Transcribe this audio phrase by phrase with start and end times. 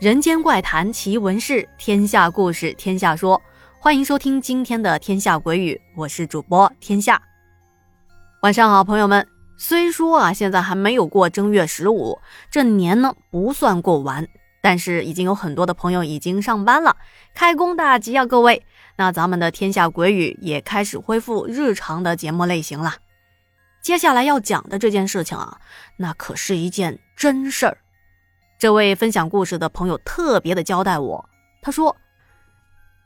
[0.00, 3.38] 人间怪谈奇闻事，天下故事天下说。
[3.78, 7.20] 欢迎收听今天的《天下鬼语》，我是主播天下。
[8.40, 9.28] 晚上好，朋友们。
[9.58, 12.18] 虽说啊，现在还没有过正月十五，
[12.50, 14.26] 这年呢不算过完，
[14.62, 16.96] 但是已经有很多的朋友已经上班了，
[17.34, 18.64] 开工大吉啊，各位！
[18.96, 22.94] 那咱们的《天下鬼语》也开始恢复日常的节目类型了。
[23.82, 25.58] 接下来要讲的这件事情啊，
[25.98, 27.76] 那可是一件真事儿。
[28.60, 31.30] 这位分享故事的朋友特别的交代我，
[31.62, 31.96] 他说：“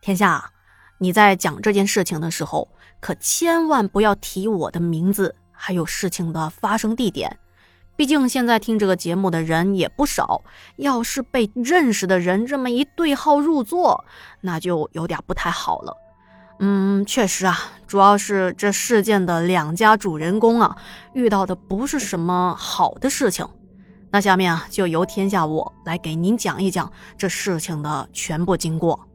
[0.02, 0.50] 天下，
[0.98, 2.66] 你在讲这件事情的时候，
[2.98, 7.38] 可千万不要提我的名字，还有事情的发生地点。
[7.94, 10.42] 毕竟现在听这个节目的人也不少，
[10.74, 14.04] 要是被认识的人这么一对号入座，
[14.40, 15.96] 那就有点不太好了。
[16.58, 20.76] 嗯，确实啊，主要是这事件的两家主人公啊，
[21.12, 23.48] 遇到的不是什么好的事情。”
[24.14, 29.08] 那下面啊，就由天下我来给您讲一讲这事情的全部经过。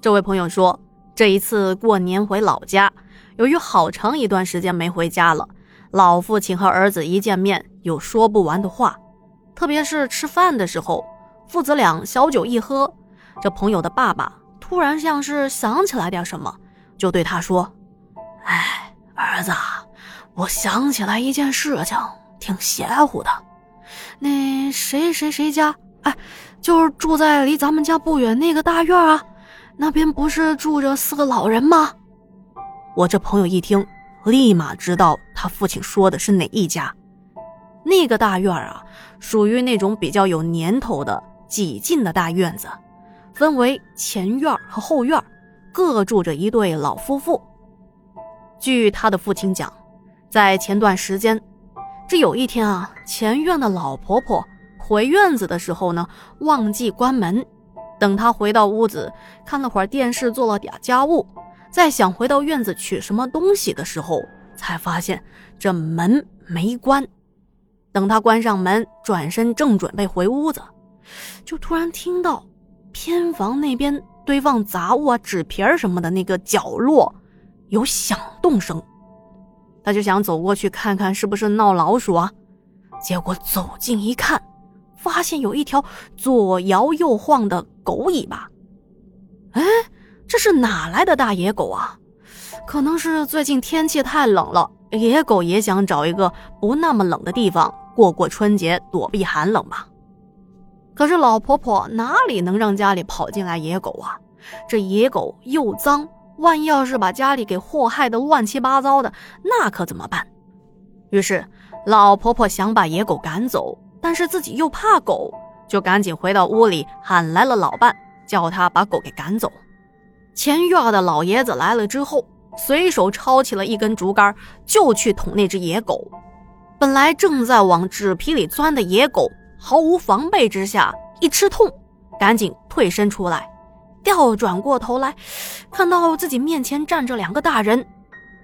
[0.00, 0.80] 这位朋友说，
[1.14, 2.92] 这一次过年回老家，
[3.36, 5.48] 由于好长一段时间没回家了，
[5.92, 8.98] 老父亲和儿子一见面有说不完的话，
[9.54, 11.06] 特别是吃饭的时候，
[11.46, 12.92] 父子俩小酒一喝，
[13.40, 16.52] 这朋友的爸爸突然像是想起来点什么，
[16.98, 17.72] 就对他说
[18.42, 19.52] ：“哎，儿子，
[20.34, 21.96] 我想起来一件事情。”
[22.40, 23.30] 挺邪乎的，
[24.18, 26.16] 那谁谁谁家，哎，
[26.60, 29.22] 就是住在离咱们家不远那个大院啊，
[29.76, 31.92] 那边不是住着四个老人吗？
[32.96, 33.86] 我这朋友一听，
[34.24, 36.92] 立马知道他父亲说的是哪一家。
[37.84, 38.82] 那个大院啊，
[39.20, 42.68] 属于那种比较有年头的几进的大院子，
[43.32, 45.22] 分为前院和后院，
[45.72, 47.40] 各住着一对老夫妇。
[48.58, 49.72] 据他的父亲讲，
[50.28, 51.40] 在前段时间。
[52.10, 54.44] 这有一天啊，前院的老婆婆
[54.76, 56.04] 回院子的时候呢，
[56.40, 57.46] 忘记关门。
[58.00, 59.12] 等她回到屋子，
[59.46, 61.24] 看了会儿电视，做了点家务，
[61.70, 64.20] 再想回到院子取什么东西的时候，
[64.56, 65.22] 才发现
[65.56, 67.06] 这门没关。
[67.92, 70.60] 等她关上门，转身正准备回屋子，
[71.44, 72.44] 就突然听到
[72.90, 77.14] 偏房那边堆放杂物啊、纸皮儿什么的那个角落
[77.68, 78.82] 有响动声。
[79.82, 82.30] 他就想走过去看看是不是闹老鼠啊，
[83.02, 84.40] 结果走近一看，
[84.96, 85.84] 发现有一条
[86.16, 88.48] 左摇右晃的狗尾巴。
[89.52, 89.62] 哎，
[90.28, 91.98] 这是哪来的大野狗啊？
[92.66, 99.88] 可能是最近天气太冷了，野狗也想找一个不那么冷的地方过过春节，躲避寒冷吧。
[100.94, 104.18] 可是老婆婆哪里能让家里跑进来野狗啊？
[104.68, 106.06] 这野狗又脏。
[106.40, 109.12] 万一要是把家里给祸害的乱七八糟的，
[109.42, 110.26] 那可怎么办？
[111.10, 111.44] 于是
[111.86, 115.32] 老婆婆想把野狗赶走，但是自己又怕狗，
[115.68, 117.94] 就赶紧回到屋里喊来了老伴，
[118.26, 119.50] 叫他把狗给赶走。
[120.34, 122.24] 前院的老爷子来了之后，
[122.56, 124.34] 随手抄起了一根竹竿，
[124.64, 126.10] 就去捅那只野狗。
[126.78, 129.28] 本来正在往纸皮里钻的野狗，
[129.58, 131.70] 毫无防备之下一吃痛，
[132.18, 133.46] 赶紧退身出来。
[134.10, 135.14] 调转过头来，
[135.70, 137.86] 看到自己面前站着两个大人，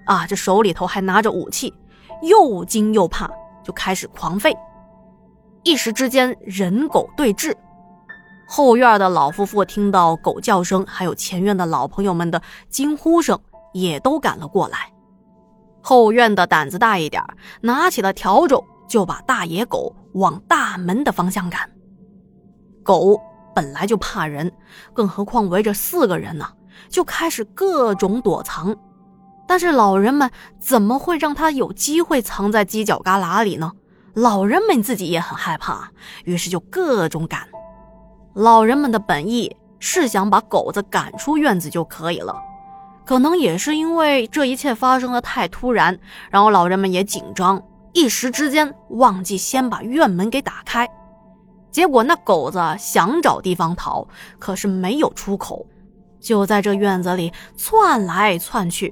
[0.05, 1.73] 啊，这手里头还拿着武器，
[2.21, 3.29] 又惊又怕，
[3.65, 4.55] 就开始狂吠。
[5.63, 7.53] 一时之间，人狗对峙。
[8.47, 13.37] 后院的老夫妇听到狗叫声，还有前院的老朋友们的惊呼声，
[13.73, 14.89] 也都赶了过来。
[15.81, 17.21] 后院的胆子大一点，
[17.59, 21.69] 拿起了笤帚，就把大野狗往大门的方向赶。
[22.85, 23.19] 狗。
[23.57, 24.51] 本来就怕人，
[24.93, 26.47] 更何况围着四个人呢，
[26.89, 28.77] 就开始各种躲藏。
[29.47, 30.29] 但是老人们
[30.59, 33.71] 怎么会让他有机会藏在犄角旮旯里呢？
[34.13, 35.89] 老人们自己也很害怕，
[36.25, 37.47] 于是就各种赶。
[38.35, 42.35] 老人们的本意是想把狗子赶出院子就可以了，
[43.07, 45.97] 可能也是因为这一切发生的太突然，
[46.29, 47.59] 然后老人们也紧张，
[47.93, 50.87] 一时之间忘记先把院门给打开。
[51.77, 54.07] 结果那狗子想找地方逃，
[54.39, 55.63] 可是没有出口，
[56.19, 58.91] 就在这院子里窜来窜去，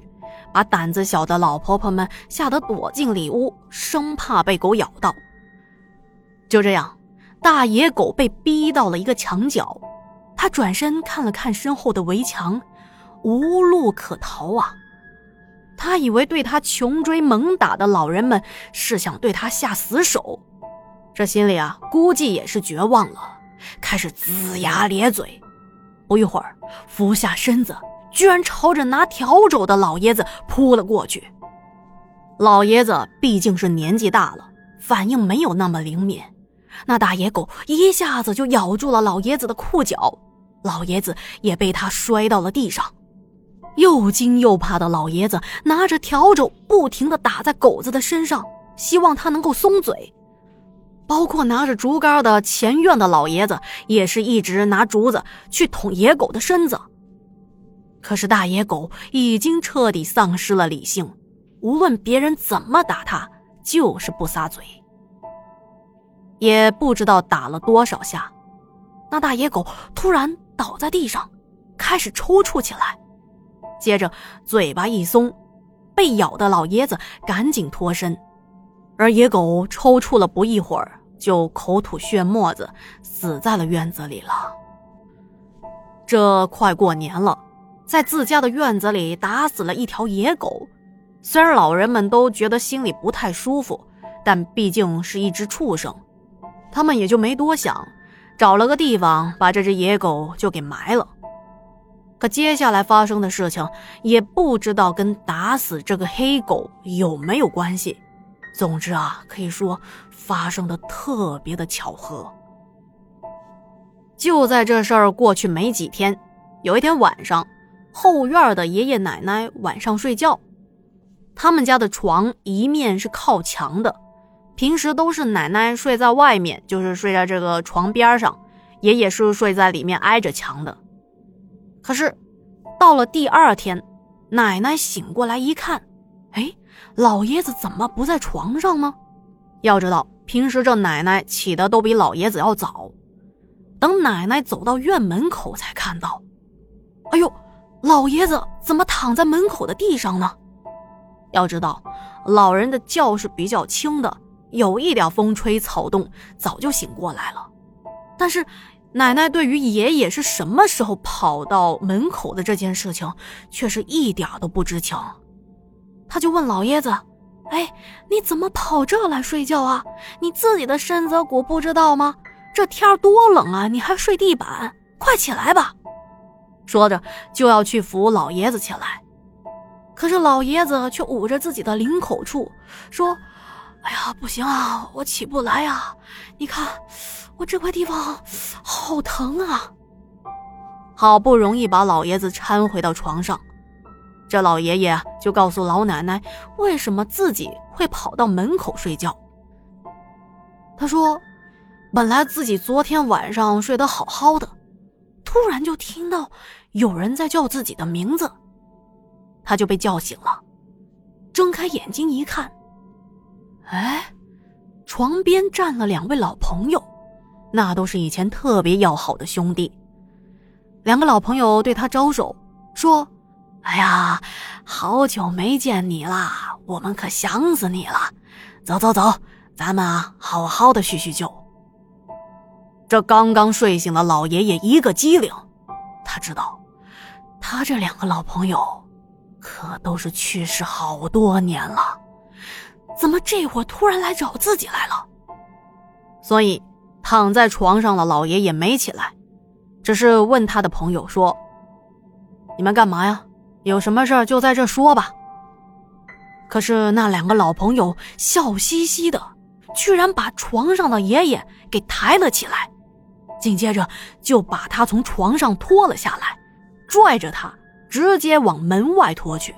[0.54, 5.12] 把胆子小的老婆婆们吓得躲进里屋，生怕被狗咬到。
[6.48, 6.96] 就这样，
[7.42, 9.80] 大野狗被逼到了一个墙角，
[10.36, 12.62] 他转身看了看身后的围墙，
[13.24, 14.72] 无路可逃啊！
[15.76, 18.40] 他以为对他穷追猛打的老人们
[18.72, 20.38] 是想对他下死手。
[21.16, 23.20] 这心里啊，估计也是绝望了，
[23.80, 25.40] 开始龇牙咧嘴。
[26.06, 26.54] 不一会儿，
[26.86, 27.74] 俯下身子，
[28.12, 31.26] 居然朝着拿笤帚的老爷子扑了过去。
[32.38, 34.46] 老爷子毕竟是年纪大了，
[34.78, 36.20] 反应没有那么灵敏，
[36.84, 40.18] 那大野狗一下子就咬住了老爷子的裤脚，
[40.62, 42.84] 老爷子也被他摔到了地上。
[43.76, 48.44] 又惊又怕的老爷子拿着笤帚，不停地打在狗子的身上，
[48.76, 50.12] 希望它能够松嘴。
[51.06, 56.80] 包括拿着竹竿的前院的老爷子，也是一直拿竹子去捅野狗的身子。
[58.02, 61.12] 可是大野狗已经彻底丧失了理性，
[61.60, 63.28] 无论别人怎么打它，
[63.64, 64.64] 就是不撒嘴。
[66.38, 68.30] 也不知道打了多少下，
[69.10, 71.28] 那大野狗突然倒在地上，
[71.76, 72.98] 开始抽搐起来。
[73.80, 74.10] 接着，
[74.44, 75.32] 嘴巴一松，
[75.94, 78.16] 被咬的老爷子赶紧脱身，
[78.96, 82.68] 而野狗抽搐了不一会儿，就口吐血沫子，
[83.02, 84.30] 死在了院子里了。
[86.06, 87.38] 这快过年了，
[87.84, 90.66] 在自家的院子里打死了一条野狗，
[91.20, 93.80] 虽然老人们都觉得心里不太舒服，
[94.24, 95.94] 但毕竟是一只畜生，
[96.72, 97.86] 他们也就没多想，
[98.38, 101.06] 找了个地方把这只野狗就给埋了。
[102.18, 103.68] 可接下来发生的事情
[104.02, 108.00] 也不知道跟打死这个黑狗有没有关系。
[108.56, 109.78] 总之啊，可以说
[110.10, 112.32] 发生的特别的巧合。
[114.16, 116.18] 就在这事儿过去没几天，
[116.62, 117.46] 有一天晚上，
[117.92, 120.40] 后院的爷爷奶奶晚上睡觉，
[121.34, 123.94] 他们家的床一面是靠墙的，
[124.54, 128.40] 平时都是奶奶睡在外面，就是睡在这个床边上，
[128.80, 130.78] 爷爷是睡在里面挨着墙的。
[131.82, 132.16] 可是，
[132.80, 133.82] 到了第二天，
[134.30, 135.82] 奶奶醒过来一看，
[136.94, 138.94] 老爷子怎么不在床上呢？
[139.62, 142.90] 要知道，平时这奶奶起的都比老爷子要早。
[143.78, 146.22] 等奶奶走到院门口，才看到，
[147.10, 147.32] 哎呦，
[147.82, 150.30] 老爷子怎么躺在门口的地上呢？
[151.32, 151.82] 要知道，
[152.26, 154.16] 老人的觉是比较轻的，
[154.50, 156.08] 有一点风吹草动，
[156.38, 157.46] 早就醒过来了。
[158.18, 158.44] 但是。
[158.92, 163.12] 奶奶对于爷爷是什么时候跑到门口的这件事情，
[163.50, 164.96] 却是一点都不知情。
[166.08, 166.96] 他就问老爷子
[167.50, 167.72] ：“哎，
[168.10, 169.84] 你怎么跑这来睡觉啊？
[170.20, 172.14] 你自己的身子骨不知道吗？
[172.54, 175.72] 这天多冷啊，你还睡地板，快起来吧！”
[176.66, 177.00] 说着
[177.32, 179.02] 就要去扶老爷子起来，
[179.94, 182.50] 可是老爷子却捂着自己的领口处
[182.90, 183.16] 说
[183.82, 185.94] ：“哎呀，不行啊，我起不来呀，
[186.38, 186.66] 你看。”
[187.38, 188.18] 我这块地方
[188.64, 189.70] 好疼啊！
[190.94, 193.38] 好不容易把老爷子搀回到床上，
[194.28, 196.20] 这老爷爷就告诉老奶奶
[196.58, 199.16] 为什么自己会跑到门口睡觉。
[200.76, 201.20] 他说
[201.94, 204.48] ：“本来自己昨天晚上睡得好好的，
[205.24, 206.30] 突然就听到
[206.72, 208.30] 有人在叫自己的名字，
[209.42, 210.40] 他就被叫醒了。
[211.32, 212.50] 睁开眼睛一看，
[213.66, 214.04] 哎，
[214.84, 216.82] 床边站了两位老朋友。”
[217.52, 219.72] 那都是以前特别要好的兄弟，
[220.82, 222.34] 两个老朋友对他招手
[222.74, 223.06] 说
[223.66, 224.20] ：“哎呀，
[224.64, 226.30] 好久没见你了，
[226.66, 227.98] 我们可想死你了。
[228.64, 229.12] 走走走，
[229.56, 231.32] 咱们啊好好的叙叙旧。”
[232.88, 235.32] 这刚刚睡醒的老爷爷一个机灵，
[236.04, 236.60] 他知道，
[237.40, 238.58] 他这两个老朋友
[239.40, 241.98] 可都是去世好多年了，
[242.96, 245.06] 怎么这会儿突然来找自己来了？
[246.22, 246.62] 所以。
[247.08, 249.12] 躺在床上的老爷爷没起来，
[249.84, 251.36] 只是问他的朋友说
[252.58, 253.22] ：“你们干嘛呀？
[253.66, 255.10] 有什么事就在这说吧。”
[256.48, 259.20] 可是那两个老朋友笑嘻嘻的，
[259.74, 262.70] 居然把床上的爷爷给抬了起来，
[263.40, 263.86] 紧接着
[264.22, 266.38] 就把他从床上拖了下来，
[266.86, 267.52] 拽着他
[267.90, 269.52] 直接往门外拖去。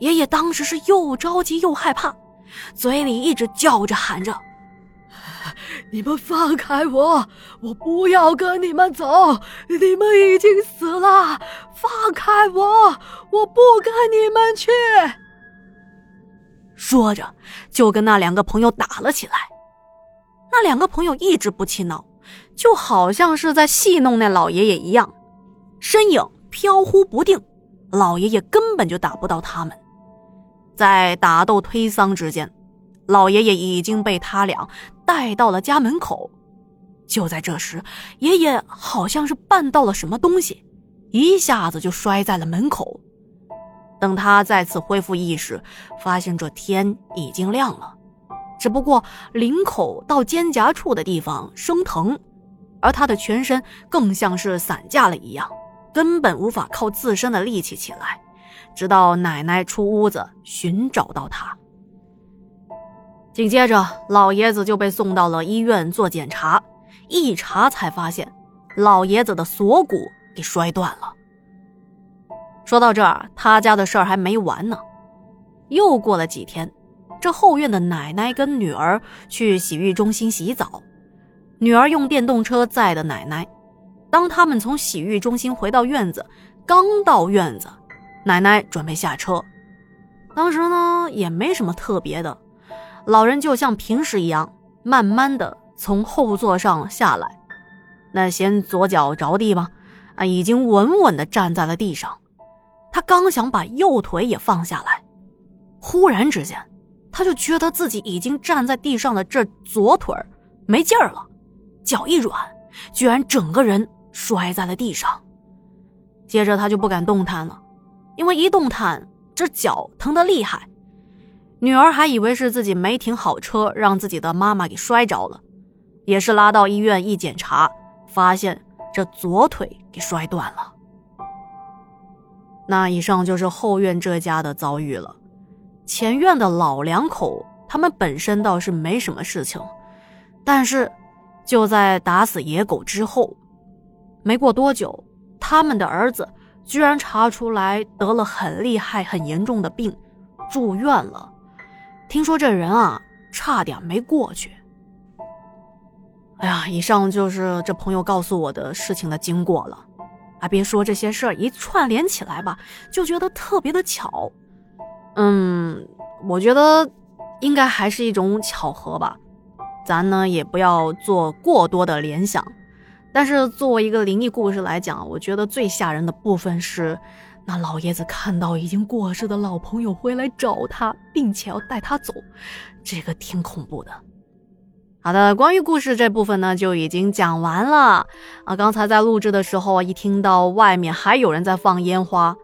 [0.00, 2.12] 爷爷当时是又着急又害怕，
[2.74, 4.36] 嘴里一直叫着喊着。
[5.90, 7.26] 你们放开我！
[7.60, 9.06] 我不要跟你们走，
[9.68, 11.40] 你们已经死了。
[11.74, 12.88] 放开我！
[13.30, 14.70] 我不跟你们去。
[16.76, 17.34] 说着，
[17.70, 19.32] 就跟那两个朋友打了起来。
[20.52, 22.04] 那两个朋友一直不气恼，
[22.54, 25.12] 就好像是在戏弄那老爷爷一样，
[25.80, 27.40] 身影飘忽不定，
[27.92, 29.76] 老爷爷根本就打不到他们。
[30.76, 32.52] 在打斗推搡之间。
[33.08, 34.68] 老爷爷已经被他俩
[35.06, 36.30] 带到了家门口，
[37.06, 37.82] 就在这时，
[38.18, 40.62] 爷爷好像是绊到了什么东西，
[41.10, 43.00] 一下子就摔在了门口。
[43.98, 45.60] 等他再次恢复意识，
[46.00, 47.94] 发现这天已经亮了，
[48.60, 52.16] 只不过领口到肩胛处的地方生疼，
[52.80, 55.50] 而他的全身更像是散架了一样，
[55.94, 58.20] 根本无法靠自身的力气起来。
[58.76, 61.57] 直到奶奶出屋子寻找到他。
[63.38, 66.60] 紧接着，老爷子就被送到了医院做检查，
[67.06, 68.28] 一查才发现，
[68.74, 69.96] 老爷子的锁骨
[70.34, 71.12] 给摔断了。
[72.64, 74.76] 说到这儿，他家的事儿还没完呢。
[75.68, 76.68] 又过了几天，
[77.20, 80.82] 这后院的奶奶跟女儿去洗浴中心洗澡，
[81.60, 83.46] 女儿用电动车载的奶奶。
[84.10, 86.26] 当他们从洗浴中心回到院子，
[86.66, 87.68] 刚到院子，
[88.24, 89.40] 奶奶准备下车。
[90.34, 92.36] 当时呢也没什么特别的，
[93.08, 97.40] 老人就像平时一样，慢慢的从后座上下来。
[98.12, 99.70] 那先左脚着地吧？
[100.16, 102.18] 啊，已经稳稳的站在了地上。
[102.92, 105.02] 他刚想把右腿也放下来，
[105.80, 106.58] 忽然之间，
[107.10, 110.14] 他就觉得自己已经站在地上的这左腿
[110.66, 111.26] 没劲儿了，
[111.82, 112.38] 脚一软，
[112.92, 113.88] 居然整个人。
[114.10, 115.22] 摔在了地上，
[116.26, 117.56] 接着他就不敢动弹了，
[118.16, 120.68] 因为一动弹，这脚疼得厉害。
[121.60, 125.40] 女儿还以为是自己没停好车，让自己的妈妈给摔着了，
[126.04, 127.68] 也是拉到医院一检查，
[128.06, 128.60] 发现
[128.94, 130.72] 这左腿给摔断了。
[132.68, 135.16] 那以上就是后院这家的遭遇了。
[135.84, 139.60] 前院的老两口，他们本身倒是没什么事情，
[140.44, 140.90] 但是
[141.44, 143.34] 就在打死野狗之后。
[144.22, 145.02] 没过多久，
[145.40, 146.28] 他们的儿子
[146.64, 149.96] 居然查出来得了很厉害、很严重的病，
[150.50, 151.32] 住院了。
[152.08, 153.00] 听说这人啊，
[153.30, 154.50] 差点没过去。
[156.38, 159.84] 哎呀，以上就是这朋友告诉我的事情的经过了。
[160.40, 162.56] 啊，别说这些事儿一串联起来吧，
[162.92, 164.30] 就觉得特别的巧。
[165.16, 165.86] 嗯，
[166.24, 166.88] 我觉得
[167.40, 169.16] 应该还是一种巧合吧。
[169.84, 172.46] 咱呢也不要做过多的联想。
[173.12, 176.96] 但是作为一个灵异故事来讲，我觉得最吓人的部分是，
[177.48, 182.12] 那老爷子看到已经过世的老朋友回来找他，并且要带他走，
[182.84, 183.90] 这个挺恐怖的。
[185.00, 188.06] 好的，关于故事这部分呢就已经讲完了
[188.44, 188.54] 啊。
[188.54, 192.36] 刚才在录制的时候啊，一听到外面还有人在放烟花，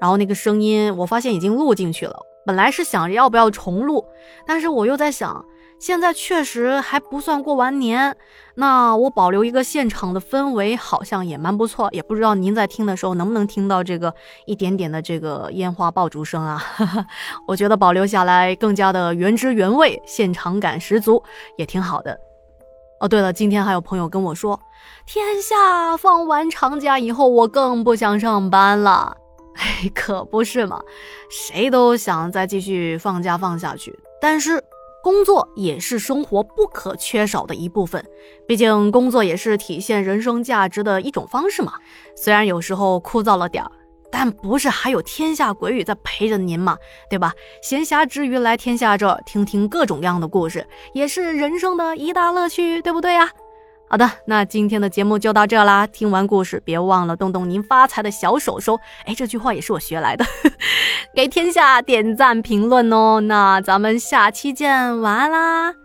[0.00, 2.16] 然后那个声音，我发现已经录进去了。
[2.46, 4.04] 本来是想着要不要重录，
[4.46, 5.44] 但是我又在想。
[5.82, 8.16] 现在确实还不算过完年，
[8.54, 11.88] 那我保留一个现场的氛围，好像也蛮不错。
[11.90, 14.14] 也不知道您在听的时候能不能听到这个
[14.46, 16.62] 一点点的这个烟花爆竹声啊？
[17.48, 21.20] 我觉得保留下来更加的原汁原味，现场感十足，
[21.56, 22.16] 也挺好的。
[23.00, 24.60] 哦，对了，今天还有朋友跟我说，
[25.04, 29.16] 天下放完长假以后，我更不想上班了。
[29.56, 30.80] 哎，可不是嘛，
[31.28, 34.62] 谁都想再继续放假放下去，但是。
[35.02, 38.04] 工作也是生活不可缺少的一部分，
[38.46, 41.72] 毕竟工作也是体现人生价值的一种方式嘛。
[42.16, 43.70] 虽然有时候枯燥了点儿，
[44.10, 46.76] 但不是还有天下鬼语在陪着您嘛？
[47.10, 47.32] 对吧？
[47.62, 53.28] 闲暇之余来天下这儿听听各种各样的故事，也是人生的一大乐趣，对不对呀？
[53.92, 55.86] 好的，那今天的节目就到这啦。
[55.86, 58.80] 听完故事，别忘了动动您发财的小手手。
[59.04, 60.24] 哎，这句话也是我学来的，
[61.14, 63.20] 给天下点赞评论哦。
[63.20, 65.81] 那咱们下期见，晚安啦。